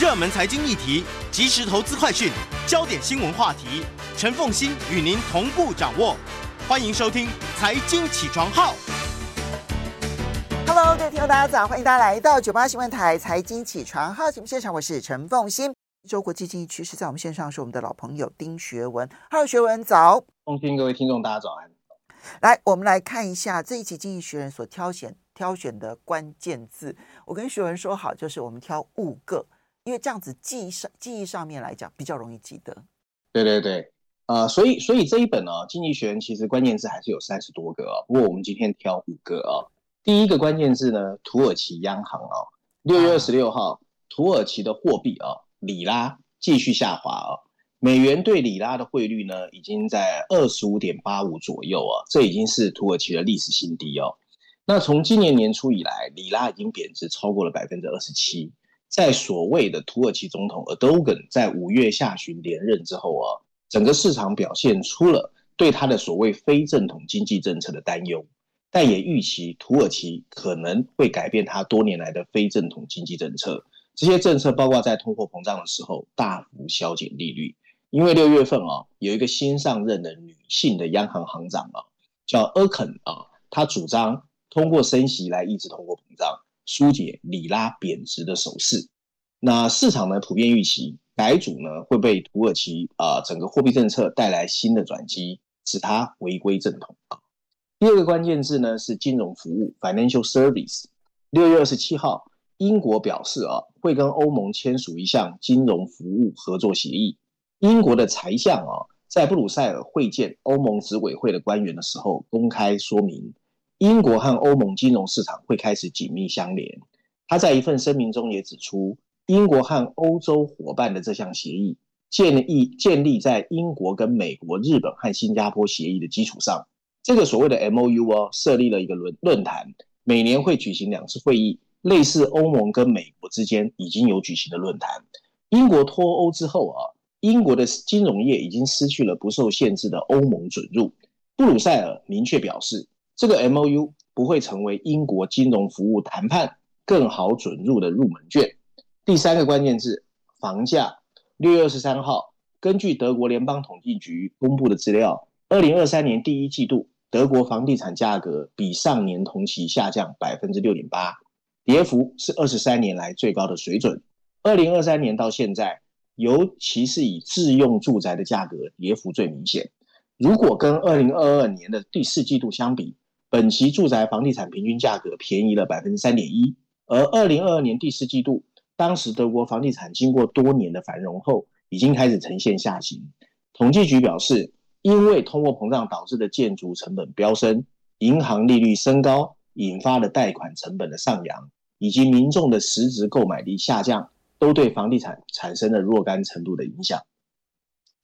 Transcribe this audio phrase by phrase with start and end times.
[0.00, 2.32] 热门财经议题、即时投资快讯、
[2.66, 3.84] 焦点新闻话题，
[4.16, 6.16] 陈凤欣与您同步掌握。
[6.66, 7.26] 欢迎收听
[7.58, 8.72] 《财经起床号》。
[10.66, 11.68] Hello，各位听众，大家早！
[11.68, 15.72] 欢迎大家来到九八新闻台《财经起床号》节目现场，我是陈凤欣。
[16.08, 19.08] 周国际经济趋势，在我们线上是我们的老朋友丁学文。
[19.30, 20.24] Hello，学文早。
[20.46, 21.70] 凤欣，各位听众，大家早安。
[22.40, 26.96] 来，我们来看一下这一期《经济学人》所挑选挑选的关键字。
[27.26, 29.46] 我跟学文说好，就是我们挑五个。
[29.84, 32.84] 因为这样子记忆上记忆上面来讲比较容易记得。
[33.32, 33.92] 对对对，
[34.26, 39.66] 呃，所以所以这一本呢，《经济学人》其实关键字还是有三十多个啊，不过我们今天挑五个啊，
[40.04, 42.36] 第一个关键字呢，土耳其央行啊，
[42.82, 47.32] 六月二十六号，土耳其的货币啊，里拉继续下滑啊，
[47.80, 54.14] 美元对里拉的汇率呢，已经在二十五点八五左右啊，这已经是土耳其的历史新低哦。
[54.64, 58.52] 那从今年年初以来，里拉已经贬值超过了百分之二十七。
[58.92, 63.40] 在所谓的土耳其总统尔多根在五月下旬连任之后啊，
[63.70, 68.26] 整个市场表现出了对他的所谓非正统经济政策的担忧，
[68.70, 73.64] 但也预期土耳其可能会改变他多年来的非正统经济政策。
[73.94, 77.56] 这些政策包括在通货膨胀的时候大幅削减利率，
[77.88, 81.80] 因为六月份啊有一个新上任的女性的央行行长啊
[82.26, 86.40] 叫厄肯啊，她主张通过升息来抑制通货膨胀。
[86.74, 88.88] 疏解里拉贬值的手势，
[89.40, 97.18] 那市场呢普遍预期改组呢会被土耳其啊、整个货币政策带来新的转机，使它回归正统啊。
[97.78, 100.84] 第二个关键字呢是金融服务 （financial service）。
[101.28, 102.24] 六月二十七号，
[102.56, 107.18] 英国表示啊会跟欧盟签署一项金融服务合作协议。
[107.58, 113.34] 英国的财相啊在布鲁塞尔会见欧盟执委会的官员的时候公开说明。
[113.82, 116.78] 英国和欧盟金融市场会开始紧密相连。
[117.26, 121.76] 他在一份声明中也指出，英国和欧洲伙伴的这项协议
[122.08, 126.64] 建立建立在英国跟美国、日本和新加坡协议的基础上。
[127.02, 129.74] 这个所谓的 MOU 哦，设立了一个论论坛，
[130.04, 134.88] 每年会举行两次会议，类似欧盟跟美国之间已经有举行的论坛。
[135.48, 136.78] 英国脱欧之后啊，
[137.18, 140.92] 英国的金融业已经失去了不受限制的欧盟准入。
[141.34, 142.86] 布鲁塞尔明确表示。
[143.16, 148.56] 这个 MOU 不会成为英国金融服务谈判更好准入的入门券。
[149.04, 150.04] 第三个关键字，
[150.40, 150.96] 房价。
[151.36, 161.14] 六月二十三号，根据德国联邦统计局公布的资料，二零二三年第一季度德国房地产价格比上年同期下降百分之六点八，
[161.64, 164.02] 跌幅是二十三年来最高的水准。
[164.42, 165.80] 二零二三年到现在，
[166.14, 169.70] 尤其是以自用住宅的价格跌幅最明显。
[170.16, 172.94] 如果跟二零二二年的第四季度相比，
[173.32, 176.54] 本期住宅房地产平均价格便宜了百分之三点一，
[176.84, 178.44] 而二零二二年第四季度，
[178.76, 183.10] 当时德国房地产经过多年的繁荣后，已经开始呈现下行。
[183.54, 187.64] 统计局表示，因为通货膨胀导致的建筑成本飙升，
[188.00, 197.00] 银行利率升高，引发的贷款成本的上扬，以及民众的实质购买力下降，都对房地产产生了若干程度的影响。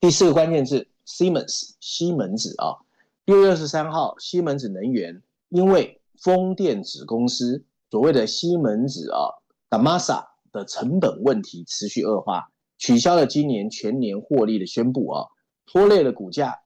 [0.01, 2.81] 第四个关键字，Siemens 西门子啊。
[3.29, 9.19] 六月二十三号，西门子能源因为风电子公司所谓的西门子啊
[9.69, 15.27] ，Gamesa 的成本问题持续恶化，取消了今年全年获利的宣布啊，
[15.67, 16.57] 拖累了股价，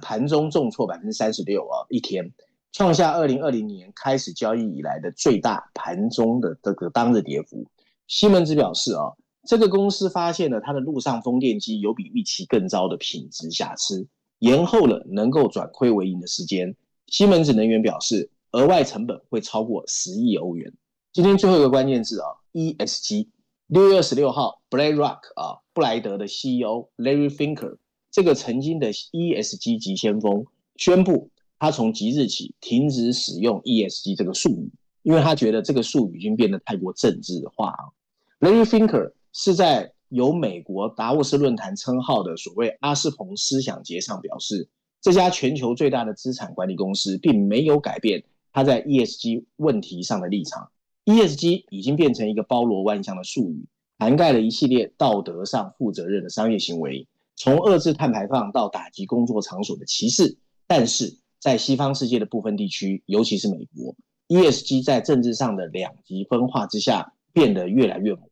[0.00, 2.32] 盘中重挫百分之三十六啊，一天
[2.72, 7.66] 创下二零二零年开始交易以来的最大盘中的这个当日跌幅。
[8.06, 9.12] 西门子表示啊，
[9.46, 14.08] 这个公司发现了它的陆上风电机有比预期更糟的品质瑕疵。
[14.38, 16.76] 延后了能够转亏为盈的时间。
[17.06, 20.72] 西门子能源表示，额外成本会超过十亿欧元。
[21.12, 23.28] 今天最后一个关键字啊，ESG。
[23.66, 27.76] 六月二十六号，BlackRock 啊，布莱德的 CEO Larry Finker，
[28.10, 34.70] 这个曾经的 ESG 急先锋，宣布他从即日起停止使用 ESG 这个术语，
[35.02, 37.92] 因为他觉得这个术语已经变得太过政治化啊。
[38.40, 39.92] Larry Finker 是在。
[40.08, 44.68] 有美国达沃斯论坛称号的所谓阿斯彭思想节上表示，
[45.00, 50.70] 这家全球最大的资产管理公司并没有改变它在 ESG 问题上的立场。
[51.04, 53.66] ESG 已经变成一个包罗万象的术语，
[53.98, 57.06] 涵盖了一系列道德上负责任的商业行为，
[57.36, 60.36] 从遏制碳排放到打击工作场所的歧视。
[60.66, 63.96] 但是在西方世界的部分地区，尤其是美国
[64.28, 68.27] ，ESG 在政治上的两极分化之下变得越来越模。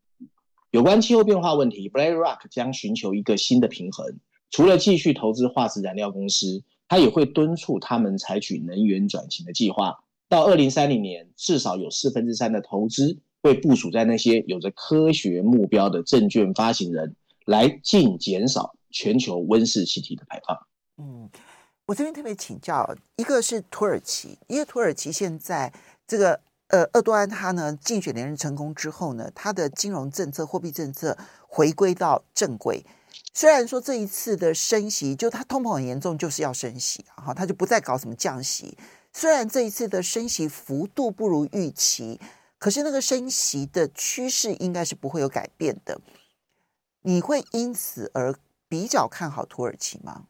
[0.76, 4.18] 有关气候变化问题，BlackRock 将寻求一个新的平衡。
[4.50, 9.98] 除了继续投资化石燃料公司，他也会敦促他们采取能源转型的计划。
[10.28, 20.58] 到二零三零年，至少有四分之三的投资会部署在那些有着科学目标的证券发行人，来尽减少全球温室气体的排放。
[20.98, 21.30] 嗯，
[21.86, 25.72] 我这边特别请教，一个是土耳其，因为土耳其现在
[26.06, 26.38] 这个
[26.68, 31.16] 呃，厄多安他呢竞选连任成功之后呢，他的金融政策、货币政策
[31.46, 32.84] 回归到正轨。
[33.32, 38.76] 虽然说这一次的升息，就他通膨很严重，就是要升息，哈，他就不再搞什么降息。
[39.12, 42.20] 虽然这一次的升息幅度不如预期，
[42.58, 46.00] 可是那个升息的趋势应该是不会有改变的。
[47.02, 48.34] 你会因此而
[48.68, 50.24] 比较看好土耳其吗？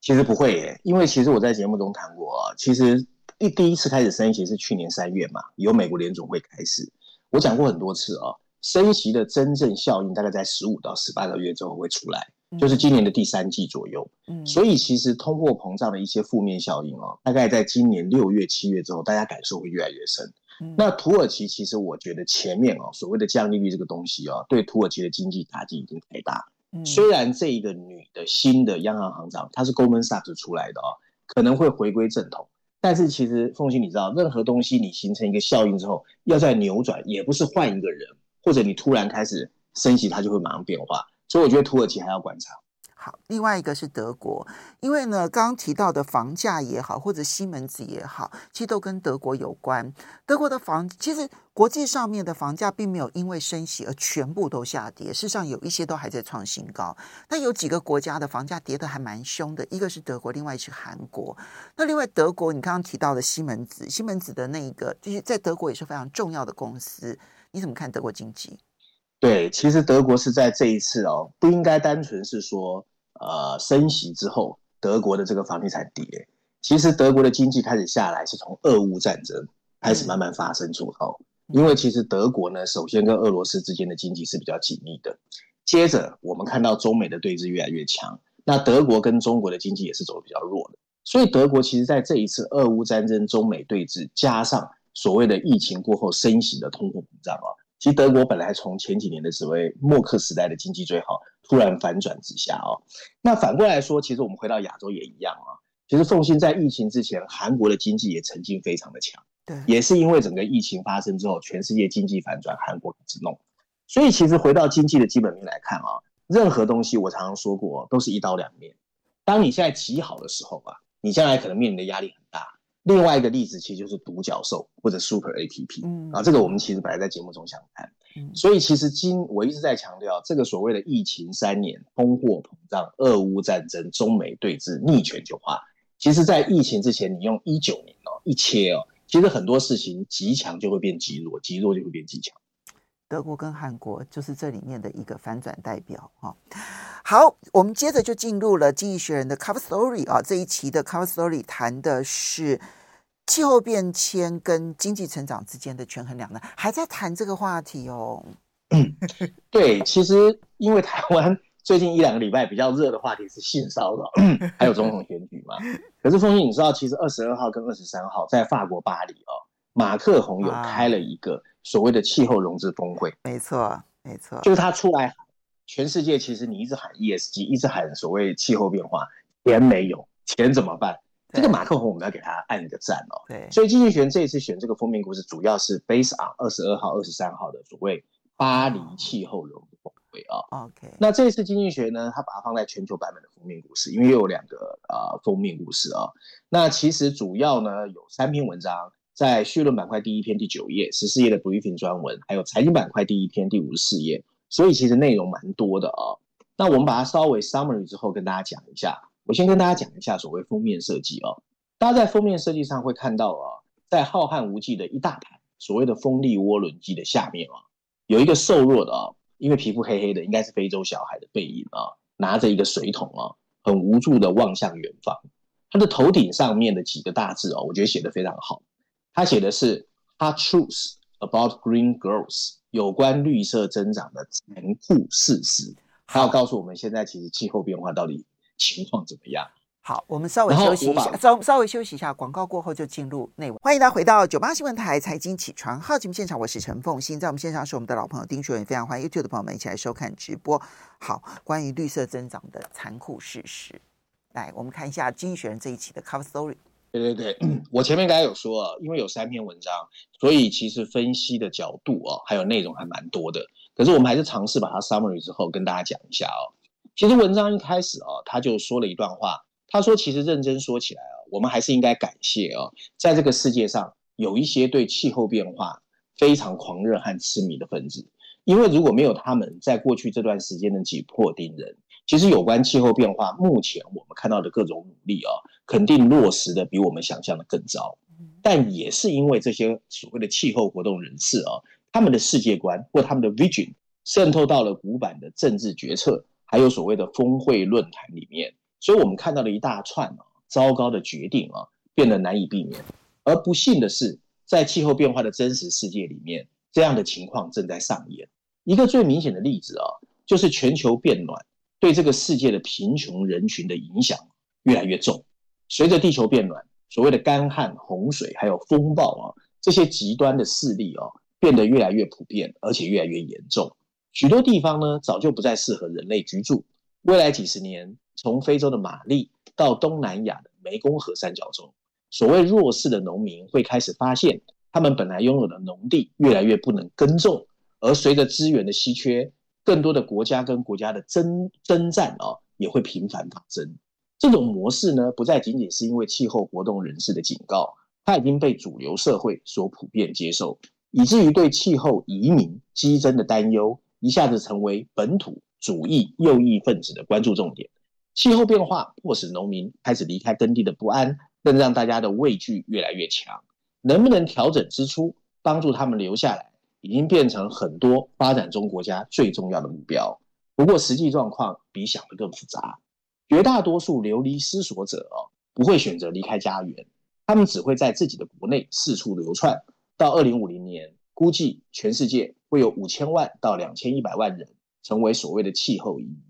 [0.00, 3.04] 其实不会耶，因为其实我在节目中谈过啊，其实
[3.38, 6.90] 一第一次开始升息是去年三月嘛，由美国联总会开始，
[7.30, 8.34] 我讲过很多次啊。
[8.60, 12.26] 升息的真正效应大概在十五到十八个月之后会出来，
[12.58, 14.10] 就是今年的第三季左右。
[14.26, 20.32] 嗯，所以其实通货膨胀的一些负面效应哦，大概在今年六月、七月之后，大家感受会越来越深。
[20.76, 26.44] 那土耳其其实我觉得前面哦，所谓的降利率这个东西哦，对土耳其的经济打击已经太大。
[26.84, 32.48] 虽然这一个女的新的央行行长她是 Goldman Sachs 出来的哦，可能会回归正统，
[32.80, 38.08] 但是其实凤欣你知道，任何东西你形成一个效应之后，要再扭转，也不是换一个人。
[38.40, 42.54] 或者你突然开始升息，它就会马上变化，所以我觉得土耳其还要观察。
[43.28, 44.46] 另外一个是德国，
[44.80, 49.92] 因为呢，刚刚提到的房价也好，或者西门子也好，其实都跟德国有关。
[50.26, 56.96] 德国的房，其实国际上面的房价并没有因为升息而全部都下跌，事实上有一些都还在创新高。
[57.28, 61.36] 但有几个国家的房价跌得还蛮凶的，一个是德国，另外一是韩国。
[61.76, 67.18] 那另外德国，你刚刚提到的西门子，西门子的那一个，就是在德国也是非常重要的公司。
[67.50, 68.58] 你怎么看德国经济？
[69.20, 72.86] 对，其实德国是在这一次哦，不应该单纯是说，
[73.20, 76.04] 呃，升息之后德国的这个房地产跌。
[76.60, 79.46] 其实德国的经济开始下来是从俄乌战争
[79.80, 81.16] 开始慢慢发生出头，
[81.48, 85.18] 嗯、因为其实德国呢，首先跟俄罗斯之间的经济是比较紧密的。
[85.64, 90.78] 接着我们看到中美的对峙越来越强，那德国跟中国的经济也是走的比较弱的。
[91.04, 94.68] 所以德国其实在这一次俄乌战争、中美对峙加上。
[94.94, 102.82] 所谓的疫情过后升息的通货膨胀啊，其实德国本来从前几年的所谓默克时代的经济最好，突然反转之下哦。
[103.20, 105.58] 那反过来说，其实我们回到亚洲也一样啊。
[105.88, 113.40] 其实凤馨在疫情之前，韩国的经济也曾经非常的强，对，也是因为整个疫情发生之后，全世界经济反转，韩国开始弄。
[113.86, 115.96] 所以其实回到经济的基本面来看啊，
[116.26, 118.76] 任何东西我常常说过，都是一刀两面。
[119.24, 122.46] 当你现在极好的时候啊，你将来可能面临的压力很大。
[122.82, 135.60] 另外一个例子其实就是独角兽或者 Super APP，嗯，啊，这个我们其实本来在节目中想谈，嗯，所以其实今我一直在强调，这个所谓的疫情三年、通货膨胀、俄乌战争、中美对峙、逆全球化，
[135.98, 142.36] 其实，在疫情之前，你用一九年哦一切哦，其实很多事情极强就会变极弱，极弱就会变极强。
[143.08, 146.36] 德国跟韩国就是这里面的一个反转代表哈。
[147.04, 152.60] 好，我们接着就进入了《经济学人》的 Cover Story 啊，这一期的 Cover Story 谈的是。
[153.28, 158.24] 气候变迁跟经济成长之间的权衡两难，还在谈这个话题哦。
[158.70, 158.96] 嗯，
[159.50, 164.10] 对，其实因为台湾 最近一两个礼拜比较热的话题是性骚扰，
[164.58, 165.56] 还有总统选举嘛。
[166.02, 173.14] 可是凤馨，你知道，其实二十二号跟二十三号在法国巴黎哦，马克宏有开了一个所谓的气候融资峰会。
[173.22, 175.14] 没错，没错，就是他出来，
[175.66, 179.06] 全世界其实你一直喊 ESG，一直喊所谓气候变化，
[179.44, 180.98] 钱没有，钱怎么办？
[181.32, 183.20] 这个马克宏，我们要给他按一个赞哦。
[183.28, 188.02] 对，所以经济学人这一次选这个封面故事，主要是 based on 二十二号、二十三号的所谓
[188.36, 190.64] 巴黎气候融资峰会啊。
[190.64, 196.08] OK，那这一次经济学呢，它把它放在全球版本的封面故事，因为又有两个呃封面故事啊。
[196.48, 206.16] 那其实主要呢有三篇文章，在绪论板块第一篇第九页，十四页的 briefing 专文，还有财经板块第一篇第五十四页，所以其实内容蛮多的啊。
[206.56, 209.07] 那我们把它稍微 summary 之后，跟大家讲一下。
[209.28, 211.42] 我先跟大家讲一下所谓封面设计哦，
[211.76, 217.60] 大家在封面设计上会看到啊，在浩瀚无际的一大盘所谓的风力涡轮机的下面啊，
[218.06, 225.14] 有一个瘦弱的啊，因为皮肤黑黑的，应该是非洲小孩的背影啊，拿着一个水桶啊，很无助的望向远方。
[225.70, 228.62] 他的头顶上面的几个大字哦，我觉得写得非常好。
[229.12, 235.76] 他写的是 “Hard truths about green growth”，有关绿色增长的残酷事实。
[236.06, 238.24] 他要告诉我们，现在其实气候变化到底。
[238.58, 239.48] 情况怎么样？
[239.80, 243.56] 好，我们稍微休息一下，稍稍微休息一下，广告过后就进入内容。
[243.62, 250.60] 欢迎大家回到九八新闻台财经起床号节目现场，我是陈凤欣，在我们现场是我们的老朋友丁学文，非常欢迎 YouTube 的朋友们一起来收看直播。
[250.98, 253.80] 好，关于绿色增长的残酷事实，
[254.34, 256.56] 来，我们看一下《经济学人》这一期的 Cover Story。
[256.90, 259.72] 对对对，我前面刚才有说啊，因为有三篇文章，
[260.20, 263.46] 所以其实分析的角度啊，还有内容还蛮多的。
[263.74, 266.52] 可是我们还是尝试把它 summary 之后跟大家讲一下哦。
[266.98, 275.80] 其实文章一开始啊，他就说了一段话，他说：“其实认真说起来啊，我们还是应该感谢啊，在这个世界上有一些对气候变化
[276.16, 278.04] 非常狂热和痴迷的分子，
[278.42, 281.76] 因为如果没有他们在过去这段时间的挤破盯人。”
[282.08, 285.30] 其实有关气候变化，目前我们看到的各种努力啊，
[285.66, 287.96] 肯定落实的比我们想象的更糟。
[288.42, 291.62] 但也是因为这些所谓的气候活动人士啊，
[291.92, 293.74] 他们的世界观或他们的 vision
[294.04, 302.82] 渗透到了古板的政治决策，还有所谓的峰会论坛里面，所以我们看到了一大串啊糟糕的决定啊，变得难以避免。
[303.22, 308.28] 而不幸的是，在气候变化的真实世界里面，这样的情况正在上演。
[308.64, 309.84] 一个最明显的例子啊，
[310.26, 311.44] 就是全球变暖。
[311.80, 314.18] 对这个世界的贫穷人群的影响
[314.64, 315.24] 越来越重。
[315.68, 321.06] 随着地球变暖，所谓的干旱、洪水还有风暴啊，这些极端的势力啊，
[321.38, 323.76] 变得越来越普遍，而且越来越严重。
[324.18, 326.64] 许多地方呢，早就不再适合人类居住。
[327.02, 331.72] 未来几十年，从非洲的马利到东南亚的湄公河三角洲，
[332.10, 334.40] 所谓弱势的农民会开始发现，
[334.72, 337.46] 他们本来拥有的农地越来越不能耕种，
[337.78, 339.30] 而随着资源的稀缺。
[339.62, 343.76] 更多的国家跟国家的争争战啊，也会频繁发生。
[344.18, 347.72] 这种模式呢，不再仅仅是因为气候活动人士的警告，
[348.04, 350.58] 它已经被主流社会所普遍接受，
[350.90, 357.68] 以至于对气候移民激增的担忧，一下子成为本土主义右翼分子的关注重点。
[358.14, 363.40] 气候变化迫使农民开始离开耕地的不安，更让大家的畏惧越来越强。
[363.80, 366.50] 能不能调整支出，帮助他们留下来？
[366.80, 370.20] 已经变成很多发展中国家最重要的目标。
[370.54, 372.78] 不过，实际状况比想的更复杂。
[373.28, 376.86] 绝大多数流离失所者哦，不会选择离开家园，
[377.26, 379.62] 他们只会在自己的国内四处流窜。
[379.96, 384.48] 到二零五零年，估计全世界会有五千万到两千一百万人
[384.82, 386.22] 成为所谓的气候移民。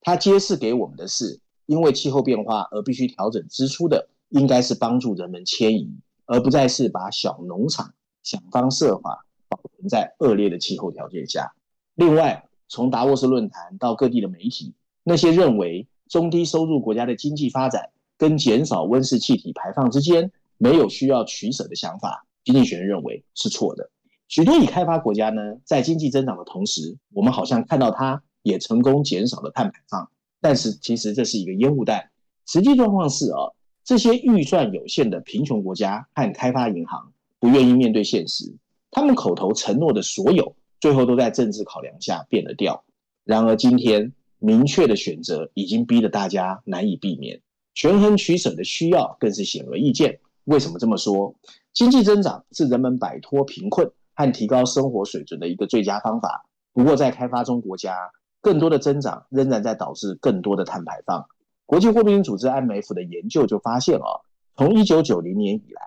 [0.00, 9.22] 它揭示给我们的是，因为气候变化而必须调整支出的，应该是帮助人们迁移，而不再是把小农场想方设法。
[9.48, 11.54] 保存在恶劣的气候条件下。
[11.94, 23.88] 另外，从达沃斯论坛到各地的媒体，那些认为中低收入国家的经济发展跟减少温室气体排放之间没有需要取舍的想法，经济学人认为是错的。
[24.28, 32.10] 许多已开发国家呢，在经济增长的同时，我们好像看到它也成功减少了碳排放，但是其实这是一个烟雾弹。
[32.46, 33.52] 实际状况是啊，
[33.84, 38.56] 这些预算有限的贫穷国家和开发银行不愿意面对现实。
[38.90, 42.84] 他们口头承诺的所有，最后都在政治考量下变了调。
[43.24, 47.40] 然而，今天明确的选择已经逼得大家难以避免，
[47.74, 50.18] 权衡取舍的需要更是显而易见。
[50.44, 51.34] 为什么这么说？
[51.72, 56.46] 经济增长是人们摆脱贫困和提高生活水准的一个最佳方法。
[56.72, 61.24] 不过，在开发中国家，更多的增长仍然在导致更多的碳排放。
[61.64, 65.82] 国际货币组织 IMF 的研究就发现哦，从一九九零年以来。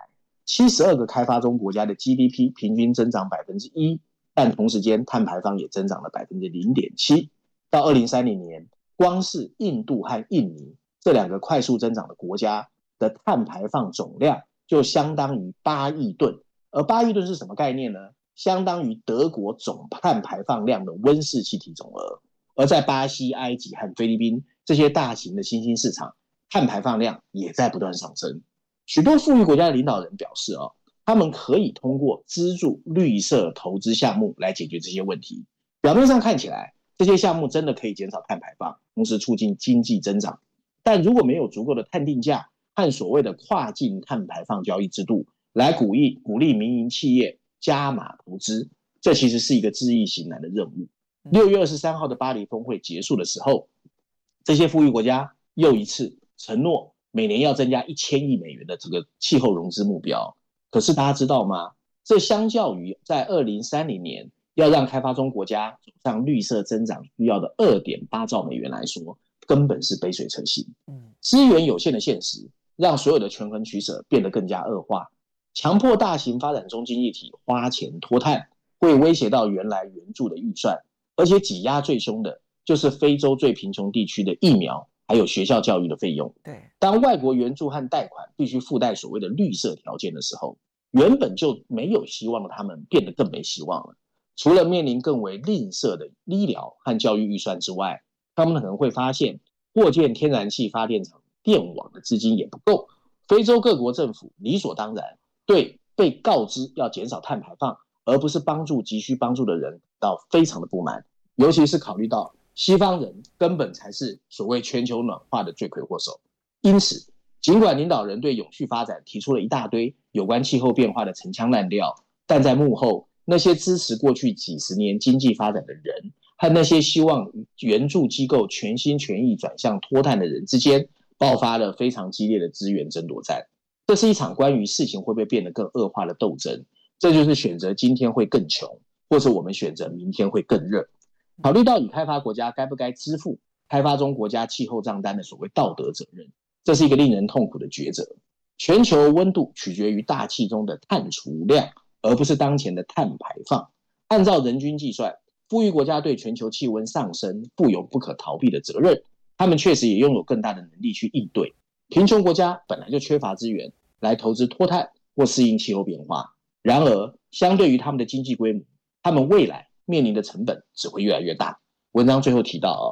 [0.46, 4.02] 七十二个开发中国家的 GDP 平均增长百分之一，
[4.34, 7.30] 但同时间碳排放也增长了百分之零点七。
[7.70, 12.68] 到二零三零年，光是印度和印尼这两个快速增长的国家
[12.98, 16.40] 的碳排放总量就相当于八亿吨，
[16.72, 18.00] 而八亿吨是什么概念呢？
[18.40, 22.22] 相当于德国总碳排放量的温室气体总额。
[22.56, 26.16] 而在巴西、埃及和菲律宾这些大型的新兴市场，
[26.50, 28.42] 碳排放量也在不断上升。
[28.86, 30.72] 许多富裕国家的领导人表示，哦，
[31.06, 35.44] 他们可以通过资助绿色投资项目来解决这些问题。
[35.82, 40.40] 表面上看起来，这些项目真的可以减少碳排放，同时促进经济增长。
[40.82, 48.70] 但如果没有足够的碳定价和所谓的跨境碳排放交易制度来鼓励鼓励民营企业加码投资，
[49.02, 50.88] 这其实是一个知易行难的任务。
[51.32, 53.68] 六月二十三号的巴黎峰会结束的时候，
[54.44, 56.94] 这些富裕国家又一次承诺。
[57.12, 60.38] 每年要增加一千亿美元的这个气候融资目标，
[60.70, 61.72] 可是大家知道吗？
[62.04, 70.64] 这相较于在二零三零年要让开发中国家走上绿色增长需要的二点八兆美元来说，根本是杯水车薪。
[70.86, 75.10] 嗯，资源有限的现实让所有的权衡取舍变得更加恶化，
[75.54, 80.80] 强迫大型发展中经济体花钱脱碳，会威胁到原来援助的预算，
[81.16, 84.88] 而且挤压最凶的就是非洲最贫穷地区的疫苗。
[85.08, 86.36] 还有学校教育的费用。
[86.44, 90.60] 对，当外国援助和贷款必须附带所谓的绿色条件的时候，
[90.92, 93.96] 原本就没有希望的他们变得更没希望了。
[94.36, 98.04] 除了面临更为吝啬的医疗和教育预算之外，
[98.36, 99.40] 他们可能会发现，
[99.74, 102.88] 扩建天然气发电厂电网的资金也不够，
[103.28, 105.18] 非洲各国政府理所当然
[105.50, 107.76] 对被告知要减少碳排放，
[108.06, 111.04] 而不是帮助急需帮助的人，感到非常的不满。
[111.38, 116.20] 尤其是考虑到西方人根本才是所谓全球暖化的罪魁祸首。
[116.62, 121.96] 因此，尽管领导人对永续发展提出了一大堆有关气候变化的陈腔滥调，
[122.28, 133.48] 但在幕后那些支持过去几十年经济发展的人，和那些希望援助机构全心全意转向脱碳的人之间，爆发了非常激烈的资源争夺战。
[133.90, 136.64] 这是一场关于事情会不会变得更恶化的斗争。
[137.00, 138.80] 这就是选择今天会更穷，
[139.10, 140.88] 或者我们选择明天会更热。
[141.42, 146.28] 考虑到已开发国家该不该支付开发中国家气候账单的所谓道德责任，
[146.64, 148.08] 这是一个令人痛苦的抉择。
[148.60, 151.68] 全球温度取决于大气中的碳储量，
[152.04, 153.72] 而不是当前的碳排放。
[154.10, 155.16] 按照人均计算。
[155.48, 159.02] 富裕国家对全球气温上升负有不可逃避的责任，
[159.36, 161.56] 他们确实也拥有更大的能力去应对。
[161.88, 168.64] 贫穷国家本来就缺乏资源来投资脱碳或适应气候变化，然而相对于他们的经济规模，
[169.02, 171.60] 他们未来面临的成本只会越来越大。
[171.92, 172.88] 文章最后提到，哦，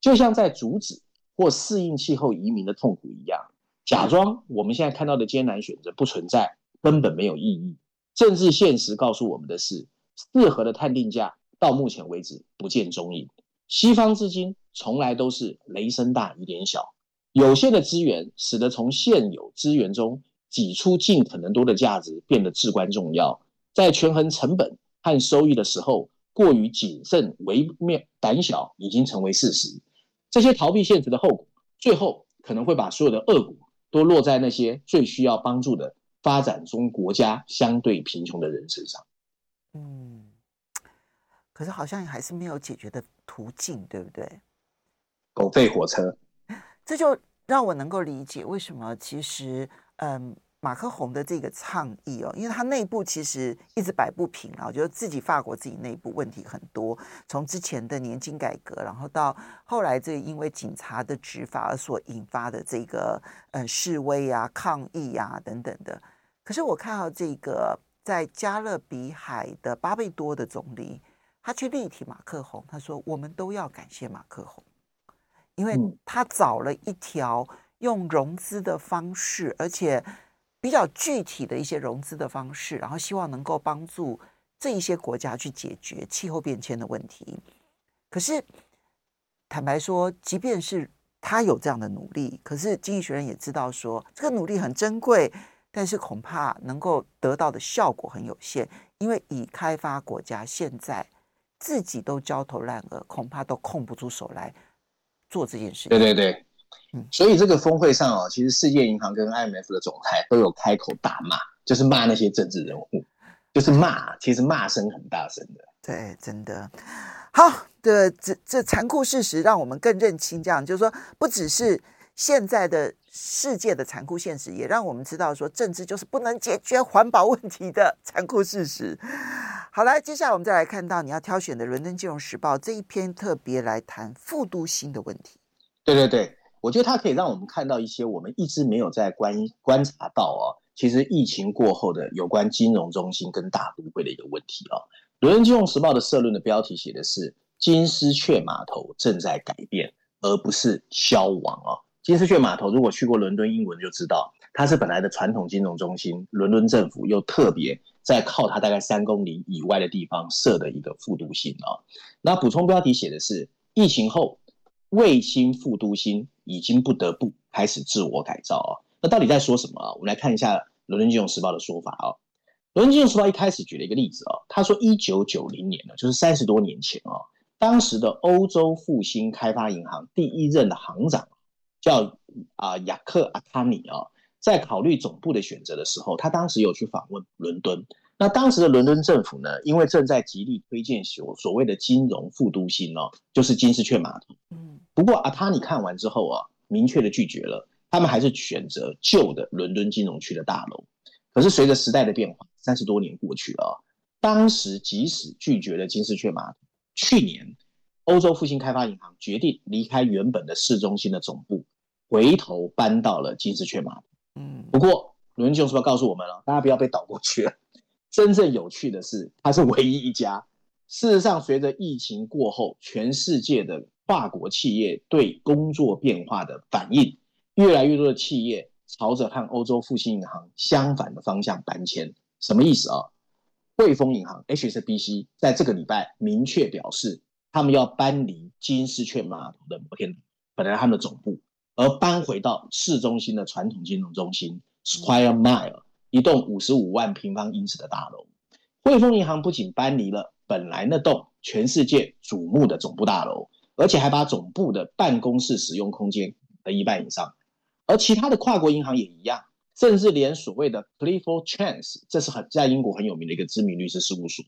[0.00, 1.00] 就像在阻止
[1.36, 3.40] 或适应气候移民的痛苦一样，
[3.84, 7.76] 假装我们现在看到的艰难选择不存在，根本没有意义。
[8.14, 9.86] 政治现实告诉我们的是，
[10.32, 11.34] 适合的碳定价。
[11.60, 13.28] 到目前为止不见踪影。
[13.66, 16.94] 西方资金从来都是雷声大雨点小，
[17.32, 23.40] 有限的资源使得从现有资源中挤出尽可能多的价值变得至关重要。
[23.74, 29.80] 在权衡成本和收益的时候，过于谨慎、微妙胆小已经成为事实。
[30.30, 31.46] 这些逃避现实的后果，
[31.78, 33.54] 最后可能会把所有的恶果
[33.90, 39.06] 都落在那些最需要帮助的发展中国家相对贫穷的人身上。
[39.74, 40.30] 嗯。
[41.52, 44.40] 可是好像还是没有解决的途径，对不对？
[45.32, 46.16] 狗吠火车，
[46.86, 66.02] 这就让我能够理解为什么其实，嗯，马克宏的这个倡议哦，因为他内部其实一直摆不平啊，我觉得自己法国自己内部问题很多，从之前的年金改革，然后到后来这个因为警察的执法而所引发的这个呃示威啊、抗议啊等等的。
[66.42, 71.00] 可是我看到这个在加勒比海的巴贝多的总理。
[71.40, 74.62] 他去力挺马克宏，他说：“我们都要感谢马克宏，
[75.54, 80.04] 因为他找了一条用融资的方式，而且
[80.60, 84.18] 比较具体的一些融资的方式，然后希望能够帮助
[84.58, 87.38] 这一些国家去解决气候变迁的问题。
[88.10, 88.44] 可是
[89.48, 95.32] 坦白说，即便是他有这样的努力，可是经济学人也知道说，这个努力很珍贵，
[95.70, 101.06] 但是恐怕能够得到的效果很有限，因为已开发国家现在。”
[101.60, 104.54] 自己都焦头烂额，恐怕都空不出手来
[105.28, 105.90] 做这件事情。
[105.90, 106.46] 对对对，
[107.10, 112.86] 所以这个峰会上哦，其实世界银行跟 IMF 的总裁都有开口大骂，就是骂那些政治人物，
[113.52, 115.64] 就是骂，其实骂声很大声的。
[115.82, 116.70] 对，真的。
[117.32, 121.82] 好的，这这残酷事实让我们更认清，这样就是说，不只是
[122.14, 122.94] 现在的。
[123.10, 128.96] 世界的残酷现实也让我们知道，说政治就是不能解决环保问题的残酷事实。
[129.72, 135.40] 好来，接下来我们再来看到你要挑选的《伦敦金融时报》这一篇，特别来谈复都心的问题。
[135.82, 144.76] 对对对，我觉得它可以让我们看到一些我们一直没有在观观察到哦，其实疫情过后的有关金融中心跟大都会的一个问题哦。
[145.26, 151.82] 《伦敦金融时报》的社论的标题写的是“金丝雀码头正在改变，而不是消亡”啊。
[152.02, 156.26] 金丝雀码头，如果去过伦敦英文就知道，它是本来的传统金融中心。
[156.30, 161.82] 伦敦政府又特别在靠它大概三公里以外的地方设的一个副都心啊。
[162.22, 164.38] 那补充标题写的是：疫情后
[164.90, 168.72] 卫星副都心已经不得不开始自我改造啊。
[169.00, 169.92] 那到底在说什么啊？
[169.94, 172.06] 我们来看一下《伦敦金融时报》的说法啊。
[172.74, 177.20] 《伦敦金融时报》一开始举了一个例子啊，他说一九九零年呢，就是三十多年前啊，
[177.58, 181.28] 当时的欧洲复兴开发银行第一任的行长。
[181.80, 182.18] 叫
[182.56, 187.86] 啊雅克阿塔尼啊，在考虑总部的选择的时候，他当时有去访问伦敦。
[188.18, 194.34] 那当时的伦敦政府呢，因为正在极力推荐所所谓的金融副都心哦，就是金丝雀码头。
[194.50, 200.84] 嗯，不过阿塔尼看完之后啊，明确的拒绝了，他们还是选择旧的伦敦金融区的大楼。
[201.32, 203.82] 可是随着时代的变化，三十多年过去了，
[204.20, 206.58] 当时即使拒绝了金丝雀码头，
[206.94, 207.56] 去年。
[208.04, 211.66] 欧洲复兴开发银行决定离开原本的市中心的总部，
[212.08, 214.02] 回头搬到了金丝雀码头。
[214.36, 217.52] 嗯，不过伦敦金融时报告诉我们了，大家不要被倒过去了。
[218.18, 220.44] 真正有趣的是，它是唯一一家。
[220.88, 227.16] 事实上，随着疫情过后，全世界的跨国企业对工作变化的反应，
[227.54, 232.12] 越来越多的企业朝着和欧洲复兴银行相反的方向搬迁。
[232.40, 233.04] 什么意思啊？
[233.76, 240.18] 汇丰银行 HSBC 在这个礼拜明确表示，他们要搬离金丝雀码头的摩天轮，
[240.56, 241.38] 本来他们的总部，
[241.76, 248.26] 而搬回到市中心的传统金融中心 Square Mile，一栋五十五万平方英尺的大楼。
[248.82, 257.34] 汇丰银行不仅搬离了本来那栋全世界瞩目的总部大楼，而且还把总部的办公室使用空间的一半以上，
[257.86, 259.44] 而其他的跨国银行也一样。
[259.78, 264.44] 甚至连所谓的 Clifford Chance，这是很在英国很有名的一个知名律师事务所，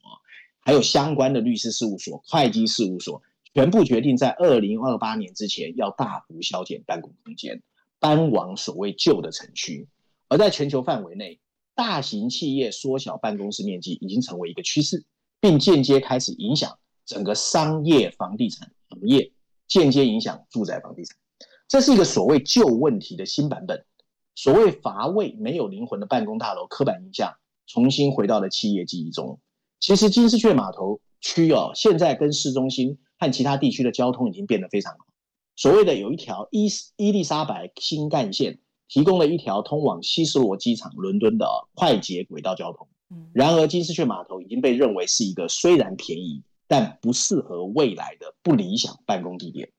[0.59, 3.23] 还有相关的律师事务所、会计事务所，
[3.55, 7.63] 全部决定在二零二八年之前要大幅削减办公空间，
[8.01, 9.87] 搬往所谓旧的城区。
[10.27, 11.39] 而在全球范围内，
[11.81, 15.03] 大型企业缩小办公室面积已经成为一个趋势，
[15.41, 19.33] 并间接开始影响整个商业房地产行业，
[19.67, 21.17] 间接影响住宅房地产。
[21.67, 23.87] 这是一个所谓旧问题的新版本。
[24.35, 27.33] 所谓乏味、没有灵魂的办公大楼，刻板印象
[27.67, 29.41] 重新回到了企业记忆中。
[29.81, 35.07] 其实金丝雀码头区哦，现在跟市中心和其他地区的交通已经变得非常好。
[35.57, 38.59] 所谓的有一条伊伊丽莎白新干线，
[38.91, 42.89] 提供了一条通往希斯罗机场、伦敦的快捷轨道交通。
[43.33, 49.71] 然而，金丝雀码头已经被认为是一个虽然便宜，但不适合未来的不理想办公地点。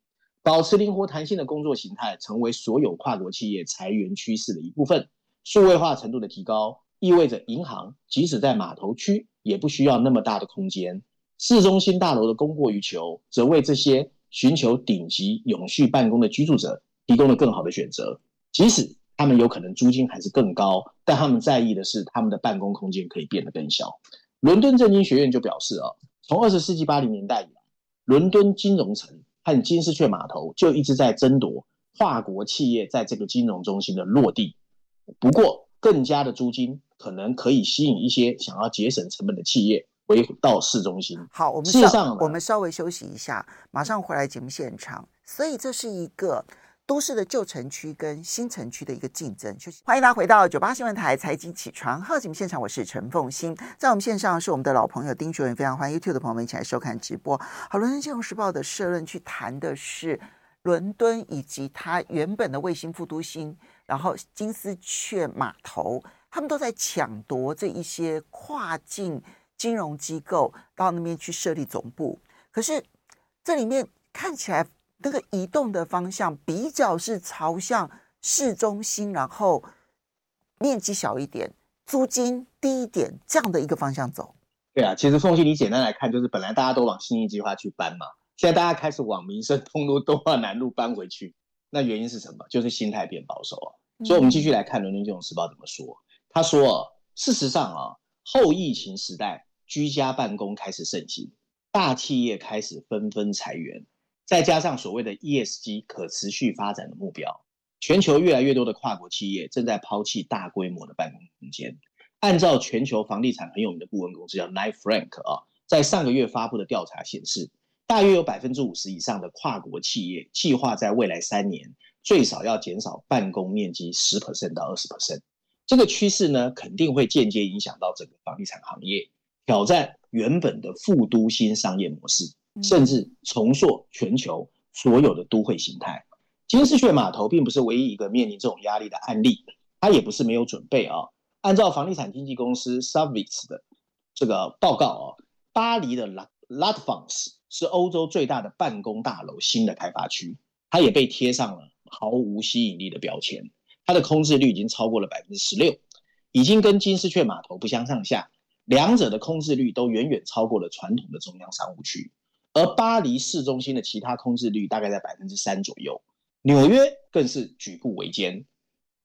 [0.41, 5.08] 保持灵活弹性的工作形态，成为所有跨国企业裁员趋势的一部分。
[5.43, 11.02] 数位化程度的提高，意味着银行即使在码头区，也不需要那么大的空间。
[11.38, 18.19] 市中心大楼的供过于求，则为这些寻求顶级永续办公的居住者提供了更好的选择。
[18.52, 23.99] 即使他们有可能租金还是更高，但他们在意的是他们的办公空间可以变得更小。
[24.39, 27.62] 伦敦政经学院就表示啊，从二十世纪八零年代以来，
[28.05, 29.21] 伦敦金融城。
[29.43, 31.65] 和金丝雀码头就一直在争夺
[31.97, 34.55] 跨国企业在这个金融中心的落地。
[35.19, 41.17] 不过，更加的租金可能可以吸引一些想要节省成本的企业回到市中心。
[41.31, 45.10] 好，我们事实上我们稍微休息一下，马上回来节目现场。
[45.25, 46.45] 所以这是一个。
[46.91, 57.39] 都市的旧城区跟新城区的一个竞争，欢迎大家回到九八新闻台财经起床号节目现场，我是陈凤欣，在我们线上是我们的老朋友丁学文，非常欢迎 YouTube 的朋友们一起来收看直播。
[57.69, 60.19] 好，伦敦金融时报的社论去谈的是
[60.63, 69.23] 伦敦以及它原本的卫星副都心，然后金丝雀码头，他们都在抢夺这一些跨境
[69.56, 72.19] 金融机构到那边去设立总部，
[72.51, 72.84] 可是
[73.45, 74.67] 这里面看起来。
[75.03, 77.89] 那个移动的方向比较是朝向
[78.21, 79.63] 市中心，然后
[80.59, 81.53] 面积小一点，
[81.85, 84.35] 租金低一点这样的一个方向走。
[84.73, 88.05] 对啊，其实凤馨，你简单来看，就是本来大家都往新一计划去搬嘛，
[88.37, 91.35] 现在大家开始往民生东路、东华南路搬回去，
[91.69, 92.45] 那原因是什么？
[92.49, 93.69] 就是心态变保守啊。
[94.05, 95.97] 所以，我们继续来看《伦敦金融时报》怎么说。
[96.29, 101.33] 他说：“事实上啊，后疫情时代，居家办公开始盛行，
[101.71, 103.85] 大企业开始纷纷裁员。”
[104.31, 107.43] 再加上所谓的 ESG 可持续发展的目标，
[107.81, 111.77] 全球越来越多的跨国企业正在抛弃大规模的办公空间。
[112.21, 117.49] 按照全球房地产很有名的顾问公司叫 Knight Frank 啊，在上个月发布的调查显示，
[117.85, 125.19] 大约有百分之五十以上的跨国企业计划在未来三年最少要减少办公面积十 percent 到二十 percent。
[125.67, 129.09] 这个趋势呢，肯定会间接影响到整个房地产行业，
[129.45, 132.33] 挑战原本的副都心商业模式。
[132.63, 136.05] 甚至重塑全球所有的都会形态。
[136.47, 139.45] 金丝雀码头并不是唯一一个面临这种压力的案例，
[139.79, 141.09] 它也不是没有准备啊。
[141.39, 143.63] 按照房地产经纪公司 Savills 的
[144.13, 145.07] 这个报告啊，
[145.53, 150.37] 巴黎的 La La Défense 是欧洲最大的办公大楼新的开发区，
[150.69, 153.49] 它也被贴上了毫无吸引力的标签。
[153.85, 155.75] 它的空置率已经超过了百分之十六，
[156.31, 158.29] 已经跟金丝雀码头不相上下，
[158.65, 162.11] 两者的空置率都远远超过了传统的中央商务区。
[162.53, 166.01] 而巴黎市中心的其他空置率大概在百分之三左右，
[166.41, 166.79] 纽约
[167.11, 168.45] 更是举步维艰。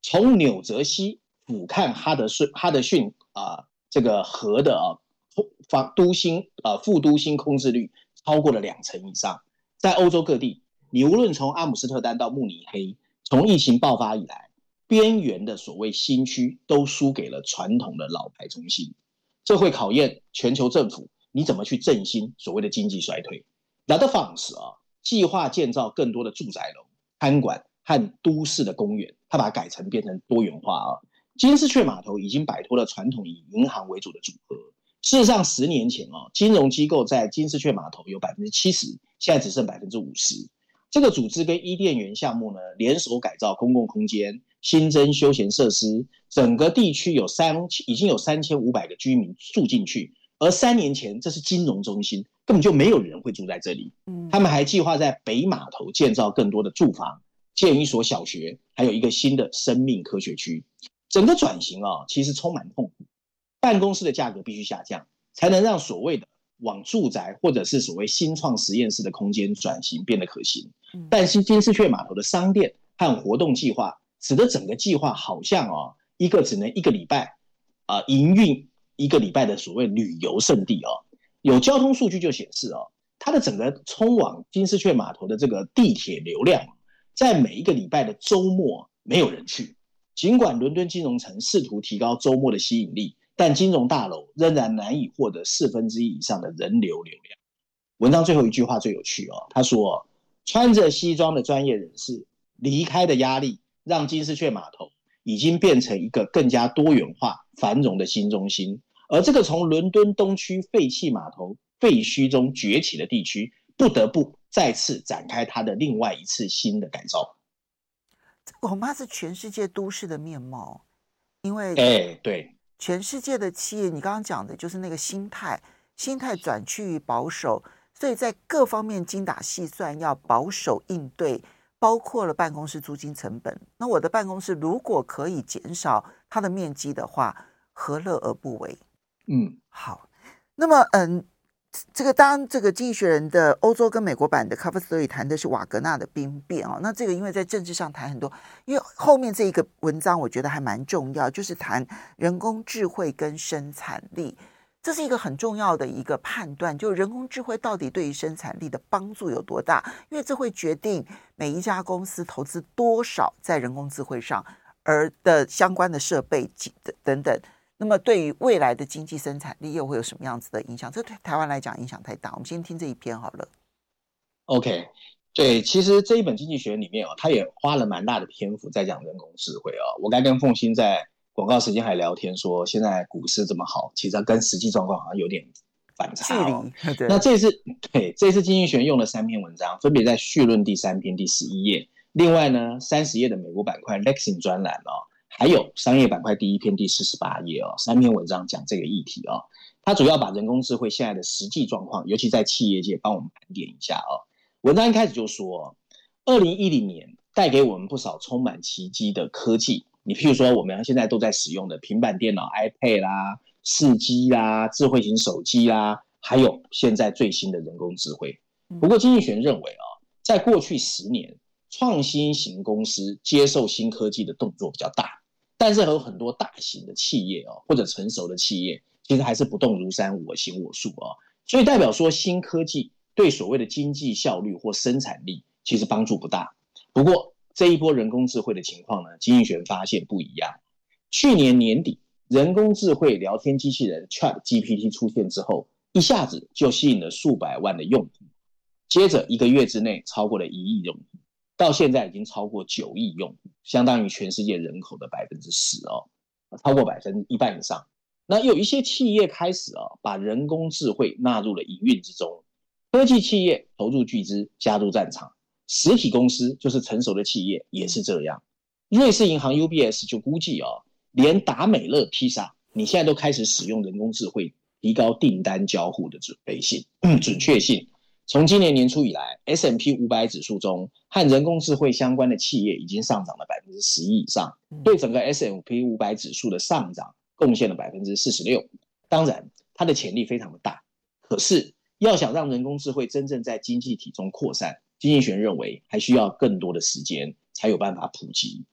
[0.02, 4.98] 从纽泽西俯瞰哈德逊哈德逊啊这个河的啊
[5.68, 7.92] 房都心啊副都心空置率
[8.24, 9.40] 超过了两成以上。
[9.78, 14.48] 在欧洲各地，你无论从阿姆斯特丹到慕尼黑，从疫情爆发以来，
[14.86, 18.94] 边缘的所谓新区都输给了传统的老牌中心，
[19.44, 21.08] 这会考验全球政府。
[21.36, 23.44] 你怎么去振兴所谓的经济衰退
[23.84, 26.86] ？La Défense 啊，计划建造更多的住宅楼、
[27.20, 30.96] 餐馆和都市的公园，它把它改成变成多元化啊。
[31.36, 34.56] 金丝雀码头已经摆脱了传统以银行为主的组合。
[35.02, 38.86] 事实上，十年前啊，金融机构在金丝雀码头有百分之七十，
[39.18, 40.48] 现在只剩百分之五十。
[40.90, 47.54] 这个组织跟伊甸园项目呢联手改造公共空间，新增休闲设施，整个地区有三
[47.86, 50.14] 已经有三千五百个居民住进去。
[50.38, 53.92] 而三年前，这是金融中心，根本就没有人会住在这里。
[54.06, 57.22] 嗯，他们还计划在北码头建造更多的住房，
[57.54, 60.62] 建一所小学，还有一个新的生命科学区。
[61.08, 63.06] 整个转型啊，其实充满痛苦。
[63.60, 66.26] 办公室的价格必须下降，才能让所谓的
[66.58, 70.70] 往住宅或者是所谓新创实验室的空间转型变得可行。
[71.08, 77.36] 但是金丝雀码头的商店和活动计划，使得整个计划好像啊，一个只能一个礼拜
[77.86, 78.68] 啊营运。
[78.96, 80.90] 一个礼拜的所谓旅游胜地哦，
[81.42, 86.66] 有交通数据就显示哦，它的整个通往金丝雀码头的这个地铁流量，
[87.14, 89.76] 在每一个礼拜的周末没有人去。
[90.14, 97.38] 尽管伦敦金融城试图提高周末的吸引力，但金融大楼仍然难以获得四分之一以上的人流流量。
[97.98, 100.08] 文章最后一句话最有趣哦，他说
[100.46, 102.24] ：“穿着西装的专业人士
[102.56, 104.90] 离开的压力，让金丝雀码头
[105.22, 117.36] 已经变成一个更加多元化、繁荣的新中心。”而这个从伦敦东区废弃码头废墟中崛起的地区，不得不再次展开它的另外一次新的改造。
[118.44, 120.86] 这恐怕是全世界都市的面貌，
[121.42, 125.60] 因为哎，对，全世界的企业，你刚刚讲的就是那个心态，
[125.96, 131.42] 心态转趋于保守，所以在各方面精打细算，要保守应对，
[131.78, 133.60] 包括了办公室租金成本。
[133.78, 138.78] 那我的办公室如果可以减少它的面积的话，何乐而不为？
[139.26, 140.08] 嗯，好，
[140.54, 141.24] 那么嗯，
[141.92, 148.32] 这个当这个《经济学人》的欧洲跟美国版的 cover story 谈的是瓦格纳的兵变啊，那这个因为在政治上谈很多，
[148.66, 151.84] 因为后面这一个文章我觉得还蛮重要，就是谈
[152.16, 154.38] 人工智慧跟生产力，
[154.80, 164.44] 这是一个很重要的一个判断，就人工智慧到底对于生产力的帮助有多大，因为这会决定每一家公司投资多少在人工智慧上，
[164.84, 166.48] 而的相关的设备
[167.02, 167.36] 等等。
[167.78, 170.90] 那么，对于未来的经济生产力又会有什么样子的影响？
[170.90, 172.30] 这对台湾来讲影响太大。
[172.32, 173.46] 我们先听这一篇好了。
[174.46, 174.86] OK，
[175.34, 180.00] 对，其实这一本经济学里面哦，他也花了蛮大的篇幅在讲人工智慧哦。
[180.00, 185.46] 我刚跟凤欣在广告时间还聊天说，现在股市这么好，其实跟实际状况好像有点
[185.96, 186.64] 反差哦。
[187.08, 187.50] 那这次
[187.92, 195.04] 对，这次经济学用了三篇文章，分别在序论第三篇第十一页，另外呢三十页的美国板块 Lexing 专栏哦。
[195.38, 199.44] 还有商业板块第一篇第四十八页哦，三篇文章讲这个议题哦。
[199.82, 204.24] 它主要把人工智慧现在的实际状况，尤其在企业界帮我们盘点一下哦。
[204.62, 205.76] 文章一开始就说，
[206.24, 209.84] 二零一零年带给我们不少充满奇迹的科技。
[210.02, 218.40] 你譬如说，我们现在都在使用的平板电脑、iPad 啦、四 G 啦、智慧型手机啦，还有现在最新的人工智慧。
[218.80, 219.84] 不过经济学认为啊，
[220.22, 221.36] 在过去十年，
[221.68, 225.22] 创新型公司接受新科技的动作比较大。
[225.58, 231.16] 但是有很多大型的企业哦，或者成熟的企业，其实还是不动如山，我行我素哦。
[231.46, 236.54] 所以代表说，新科技对所谓的经济效率或生产力其实帮助不大。
[236.92, 240.60] 不过这一波人工智慧的情况呢，经济学发现不一样。
[241.10, 248.10] 去年年底，人工智慧聊天机器人 ChatGPT 出现之后，一下子就吸引了数百万的用户，
[248.88, 251.02] 接着一个月之内超过了一亿用户。
[251.56, 256.08] 到现在已经超过九亿用户，相当于全世界人口的百分之十哦，
[256.62, 257.86] 超过百分一半以上。
[258.26, 262.42] 那有一些企业开始啊，把人工智慧纳入了营运之中。
[262.92, 265.32] 科技企业投入巨资加入战场，
[265.66, 268.42] 实体公司就是成熟的企业也是这样。
[268.88, 270.68] 瑞士银行 UBS 就估计啊，
[271.12, 276.84] 连达美乐披萨，你现在都开始使用人工智慧，提高订单交互的准备性、
[277.20, 277.88] 准确性。
[278.28, 288.68] 从今年年初以来，S M P 五百指数中和人工智慧相关的企业已经上涨了百分之十一以上，对整个 S M P 五百指数的上涨贡献了百分之四十六。
[289.08, 290.82] 当然，它的潜力非常的大。
[291.20, 298.64] 可是，要想让人工智慧真正在经济体中扩散，经济学人认为还需要更多的时间才有办法普及。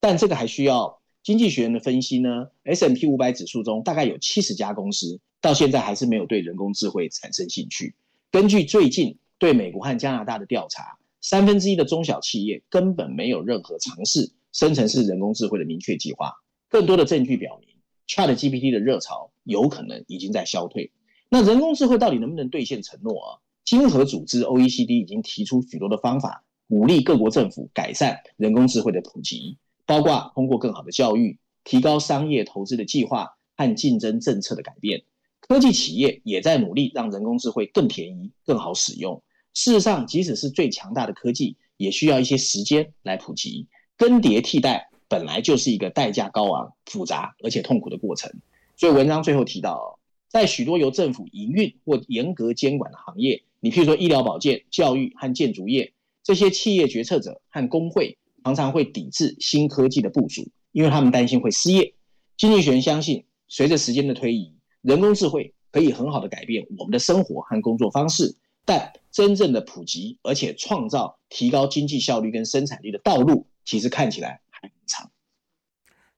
[0.00, 7.94] 但这个还需要经济学人的分析呢 S M P 五百指数中大概有七十家公司到现在还是没有对人工智慧产生兴趣。
[8.30, 16.34] 根据最近对美国和加拿大的调查，三分之一的中小企业根本没有任何尝试生成式人工智慧的明确计划。
[16.68, 17.70] 更多的证据表明
[18.06, 20.92] ，ChatGPT 的热潮有可能已经在消退。
[21.30, 23.28] 那人工智慧到底能不能兑现承诺啊？
[23.64, 35.04] 经合组织 OECD 已经提出许多的方法，鼓励各国政府改善人工智慧的普及，包括通过更好的教育、提高商业投资的计划和竞争政策的改变。
[35.48, 39.22] 科技企业也在努力让人工智慧更便宜、更好使用。
[39.54, 43.66] 事实上，即使是最强大的科技，也需要一些时间来普及。
[43.96, 48.30] 更迭替代本来就是一个代价高昂、复杂而且痛苦的过程。
[48.76, 61.94] 所以文章最后提到，在许多由政府营运或严格监管的行业，你譬如说医疗保健、教育和建筑业，这些企业决策者和工会常常会抵制新科技的部署，因为他们担心会失业。
[62.36, 75.10] 经济学人相信，随着时间的推移，人工智慧可以很好的改变我们的生活和工作方式，但真正的普及而且创造提高经济效率跟生产力的道路，其实看起来还很长。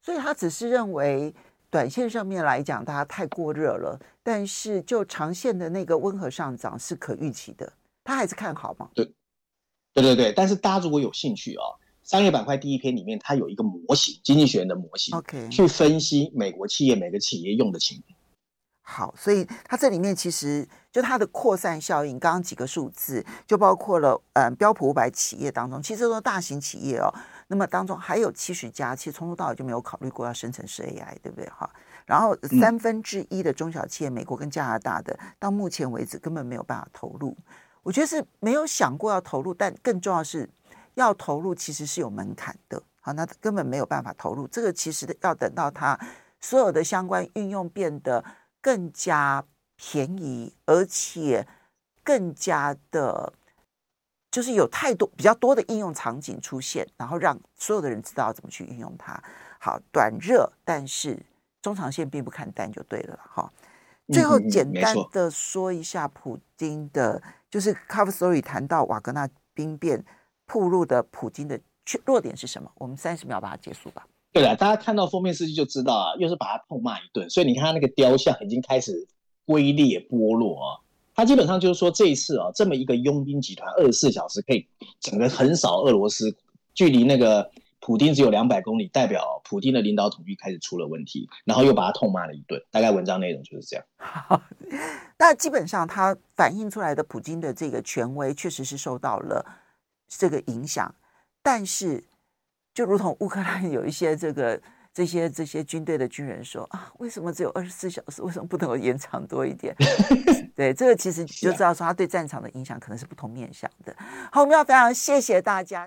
[0.02, 1.34] 所以他只是认为。
[1.72, 8.90] 短线上面来讲，大家太过热了，但是就长线的那个温和上涨是可预期的，他还是看好吗？
[8.92, 9.04] 对，
[9.94, 10.32] 对对对。
[10.32, 18.18] 但是大家如果有兴趣哦，商业板块第一篇里面它有一个模型，经济学人的模型，OK，去分析美国企业每个企业用的情况。
[18.90, 27.08] 好，所以它这里面其实就它的扩散效应，刚刚几个数字就包括了，嗯，标普五百企业当中，其实都是大型企业哦。
[27.46, 31.48] 那么当中还有七十家，其实从头到尾就没有考虑过要生成式 AI，对不对？
[31.50, 31.70] 哈，
[32.04, 37.36] 然后三分之一的中小企业，美国跟加拿大的，到目前为止根本没有办法投入。
[37.84, 40.50] 我觉得是没有想过要投入，但更重要是
[40.94, 42.82] 要投入，其实是有门槛的。
[43.00, 44.48] 好，那根本没有办法投入。
[44.48, 45.98] 这个其实要等到它
[46.40, 48.22] 所有的相关运用变得
[48.60, 49.44] 更加
[49.76, 51.46] 便宜，而且
[52.02, 53.32] 更加的。
[54.30, 59.20] 就是有太多比较多的应用场景出现，然后让所有的人知道怎么去运用它。
[59.58, 61.20] 好，短热，但是
[61.60, 63.52] 中长线并不看淡就对了哈。
[64.12, 70.04] 最后简单的说一下普京的，嗯、就是 Cover Story 谈到瓦格纳兵变
[70.46, 72.70] 铺路的普京的缺弱点是什么？
[72.76, 74.06] 我们三十秒把它结束吧。
[74.32, 79.08] 对了，大家看到封面设计就知道啊，又是把他痛骂一顿，所以你看他那个雕像已经开始
[79.44, 80.78] 龟裂剥落啊。
[81.14, 84.66] 他基本上就是说，这一次啊，这么一个佣兵集团，二十四小时可以
[85.00, 86.34] 整个横扫俄罗斯，
[86.72, 92.62] 距离那个普丁只有两百公里，代表普丁的领导统一开始出了问题，然后又把他痛骂了一顿。
[92.70, 93.84] 大概文章内容就是这样。
[95.18, 99.44] 那，基本上他反映出来的普丁的这个权威确实是受到了
[100.08, 100.94] 这个影响，
[101.42, 102.04] 但是
[102.74, 104.60] 就如同乌克兰有一些这个。
[104.92, 108.20] 这些这些军队的军人说啊，为什么只有二十四小时？
[108.22, 109.72] 为什么不能够延长多一点？
[110.56, 113.94] 对，这个其实就知道说他对战场的影响可能是不同面向的。
[114.32, 115.78] 好，我们要非常谢谢大家。